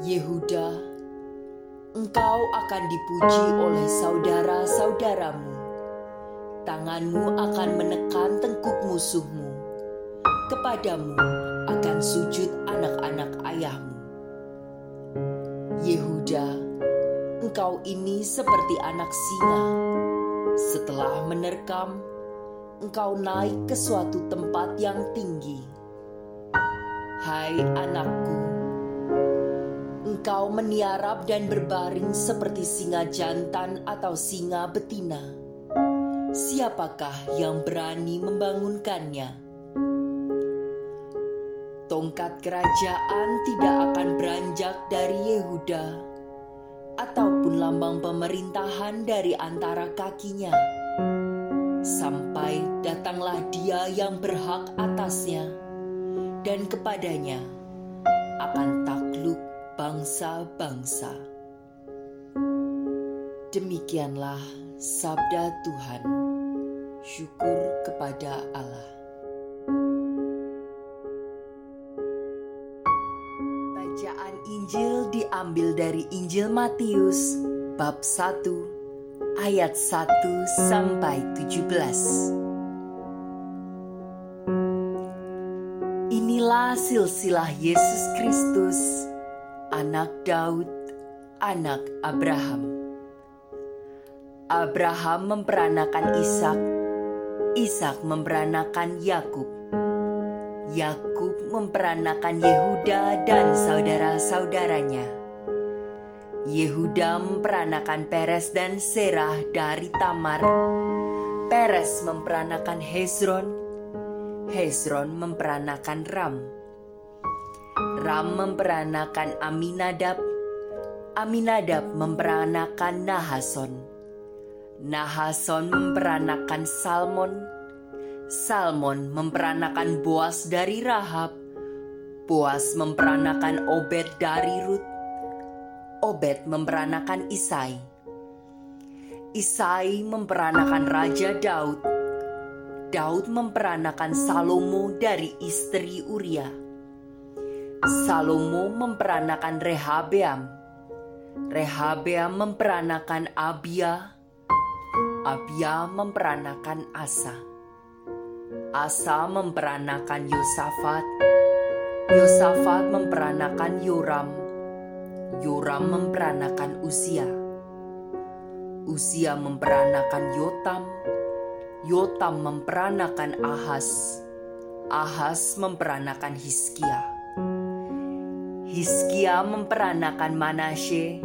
Yehuda, 0.04 0.76
engkau 1.96 2.38
akan 2.52 2.82
dipuji 2.92 3.44
oleh 3.64 3.86
saudara-saudaramu. 4.04 5.56
Tanganmu 6.68 7.32
akan 7.32 7.68
menekan 7.80 8.44
tengkuk 8.44 8.76
musuhmu. 8.84 9.48
Kepadamu 10.52 11.16
akan 11.64 11.96
sujud 11.96 12.51
engkau 17.52 17.84
ini 17.84 18.24
seperti 18.24 18.80
anak 18.80 19.12
singa. 19.12 19.64
Setelah 20.72 21.28
menerkam, 21.28 22.00
engkau 22.80 23.12
naik 23.12 23.68
ke 23.68 23.76
suatu 23.76 24.24
tempat 24.32 24.80
yang 24.80 25.12
tinggi. 25.12 25.60
Hai 27.20 27.52
anakku, 27.60 28.38
engkau 30.08 30.48
meniarap 30.48 31.28
dan 31.28 31.44
berbaring 31.44 32.16
seperti 32.16 32.64
singa 32.64 33.04
jantan 33.12 33.84
atau 33.84 34.16
singa 34.16 34.72
betina. 34.72 35.20
Siapakah 36.32 37.36
yang 37.36 37.60
berani 37.68 38.16
membangunkannya? 38.16 39.28
Tongkat 41.84 42.40
kerajaan 42.40 43.28
tidak 43.44 43.76
akan 43.92 44.08
beranjak 44.16 44.88
dari 44.88 45.36
Yehuda, 45.36 46.11
lambang 47.56 48.00
pemerintahan 48.00 49.04
dari 49.04 49.36
antara 49.36 49.92
kakinya, 49.92 50.52
sampai 51.84 52.62
datanglah 52.80 53.40
Dia 53.52 53.88
yang 53.92 54.18
berhak 54.18 54.72
atasnya, 54.80 55.48
dan 56.42 56.64
kepadanya 56.66 57.38
akan 58.40 58.82
takluk 58.82 59.40
bangsa-bangsa. 59.76 61.14
Demikianlah 63.52 64.40
sabda 64.80 65.52
Tuhan. 65.62 66.02
Syukur 67.02 67.58
kepada 67.82 68.46
Allah. 68.54 68.88
Bacaan 73.74 74.34
Injil 74.48 75.10
diambil 75.10 75.74
dari 75.76 76.06
Injil 76.14 76.48
Matius 76.48 77.51
bab 77.76 78.04
1 78.04 79.40
ayat 79.40 79.72
1 79.72 80.68
sampai 80.68 81.24
17. 81.40 81.72
Inilah 86.12 86.76
silsilah 86.76 87.48
Yesus 87.56 88.02
Kristus, 88.20 88.76
anak 89.72 90.12
Daud, 90.28 90.68
anak 91.40 91.80
Abraham. 92.04 92.68
Abraham 94.52 95.32
memperanakan 95.32 96.12
Ishak, 96.20 96.60
Ishak 97.56 98.04
memperanakan 98.04 99.00
Yakub. 99.00 99.48
Yakub 100.76 101.40
memperanakan 101.48 102.36
Yehuda 102.36 103.24
dan 103.24 103.56
saudara-saudaranya. 103.56 105.21
Yehuda 106.42 107.22
memperanakan 107.22 108.10
Peres 108.10 108.50
dan 108.50 108.82
Serah 108.82 109.46
dari 109.54 109.94
Tamar. 109.94 110.42
Peres 111.46 112.02
memperanakan 112.02 112.82
Hezron. 112.82 113.46
Hezron 114.50 115.22
memperanakan 115.22 116.02
Ram. 116.10 116.42
Ram 118.02 118.28
memperanakan 118.34 119.38
Aminadab. 119.38 120.18
Aminadab 121.14 121.86
memperanakan 121.94 123.06
Nahason. 123.06 123.72
Nahason 124.82 125.70
memperanakan 125.70 126.66
Salmon. 126.66 127.38
Salmon 128.26 129.14
memperanakan 129.14 130.02
Boas 130.02 130.50
dari 130.50 130.82
Rahab. 130.82 131.38
Boas 132.26 132.74
memperanakan 132.74 133.70
Obed 133.70 134.10
dari 134.18 134.58
Rut. 134.66 134.91
Obed 136.02 136.50
memperanakan 136.50 137.30
Isai. 137.30 137.78
Isai 139.38 140.02
memperanakan 140.02 140.90
Raja 140.90 141.38
Daud. 141.38 141.78
Daud 142.90 143.30
memperanakan 143.30 144.10
Salomo 144.10 144.98
dari 144.98 145.30
istri 145.38 146.02
Uria. 146.02 146.50
Salomo 147.86 148.66
memperanakan 148.74 149.62
Rehabeam. 149.62 150.50
Rehabeam 151.54 152.34
memperanakan 152.34 153.30
Abia. 153.38 154.18
Abia 155.22 155.86
memperanakan 155.86 156.90
Asa. 156.98 157.38
Asa 158.74 159.30
memperanakan 159.30 160.26
Yosafat. 160.26 161.06
Yosafat 162.10 162.90
memperanakan 162.90 163.78
Yoram. 163.86 164.41
Yoram 165.40 165.88
memperanakan 165.88 166.84
Usia. 166.84 167.24
Usia 168.84 169.32
memperanakan 169.32 170.24
Yotam. 170.36 170.82
Yotam 171.88 172.44
memperanakan 172.44 173.40
Ahas. 173.40 174.20
Ahas 174.92 175.56
memperanakan 175.56 176.36
Hiskia. 176.36 177.00
Hiskia 178.68 179.40
memperanakan 179.40 180.36
Manasye. 180.36 181.24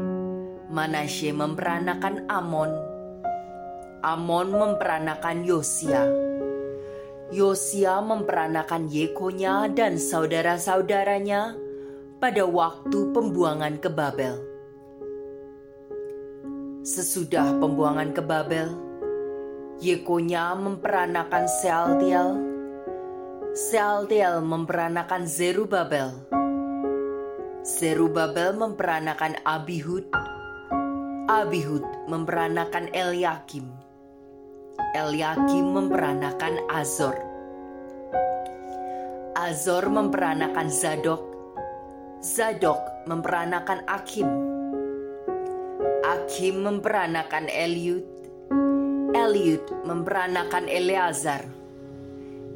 Manasye 0.71 1.35
memperanakan 1.35 2.31
Amon. 2.31 2.71
Amon 4.07 4.55
memperanakan 4.55 5.43
Yosia. 5.43 6.07
Yosia 7.35 7.99
memperanakan 7.99 8.87
Yekonya 8.87 9.67
dan 9.75 9.99
saudara-saudaranya 9.99 11.66
pada 12.17 12.41
waktu 12.49 13.13
pembuangan 13.13 13.77
ke 13.77 13.89
Babel. 13.93 14.41
Sesudah 16.81 17.61
pembuangan 17.61 18.09
ke 18.09 18.21
Babel, 18.25 18.73
Yekonya 19.77 20.57
memperanakan 20.57 21.45
Sealtiel. 21.45 22.29
Sealtiel 23.53 24.41
memperanakan 24.41 25.29
Zerubabel. 25.29 26.09
Zerubabel 27.61 28.57
memperanakan 28.57 29.37
Abihud. 29.45 30.09
Abihud 31.29 31.85
memperanakan 32.09 32.89
Eliakim. 32.95 33.69
Eliakim 34.97 35.75
memperanakan 35.75 36.65
Azor. 36.73 37.13
Azor 39.37 39.85
memperanakan 39.91 40.71
Zadok. 40.71 41.26
Zadok 42.17 43.05
memperanakan 43.05 43.85
Akim. 43.85 44.25
Akim 46.01 46.65
memperanakan 46.65 47.45
Eliud. 47.45 48.09
Eliud 49.13 49.61
memperanakan 49.85 50.65
Eleazar. 50.65 51.45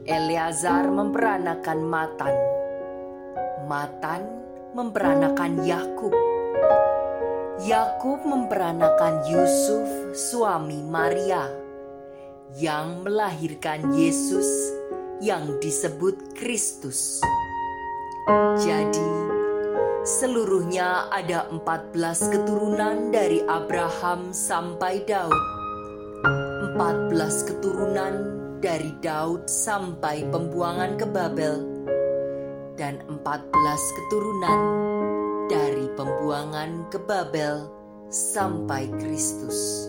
Eleazar 0.10 0.90
memperanakan 0.90 1.78
Matan. 1.86 2.36
Matan 3.70 4.22
memperanakan 4.74 5.62
Yakub. 5.62 6.14
Yakub 7.62 8.26
memperanakan 8.26 9.30
Yusuf, 9.30 10.18
suami 10.18 10.82
Maria 10.82 11.46
yang 12.58 13.06
melahirkan 13.06 13.94
Yesus 13.94 14.74
yang 15.22 15.62
disebut 15.62 16.34
Kristus. 16.34 17.22
Jadi, 18.58 19.41
Seluruhnya 20.02 21.14
ada 21.14 21.46
14 21.54 22.34
keturunan 22.34 23.14
dari 23.14 23.38
Abraham 23.46 24.34
sampai 24.34 25.06
Daud. 25.06 25.38
14 26.74 27.22
keturunan 27.46 28.14
dari 28.58 28.98
Daud 28.98 29.46
sampai 29.46 30.26
pembuangan 30.34 30.98
ke 30.98 31.06
Babel. 31.06 31.54
Dan 32.74 32.98
14 33.06 33.22
keturunan 34.02 34.60
dari 35.54 35.86
pembuangan 35.94 36.90
ke 36.90 36.98
Babel 36.98 37.70
sampai 38.10 38.90
Kristus. 38.98 39.86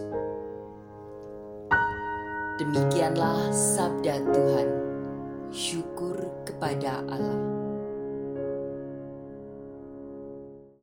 Demikianlah 2.60 3.48
sabda 3.48 4.20
Tuhan. 4.28 4.68
Syukur 5.48 6.20
kepada 6.44 7.00
Allah. 7.08 7.61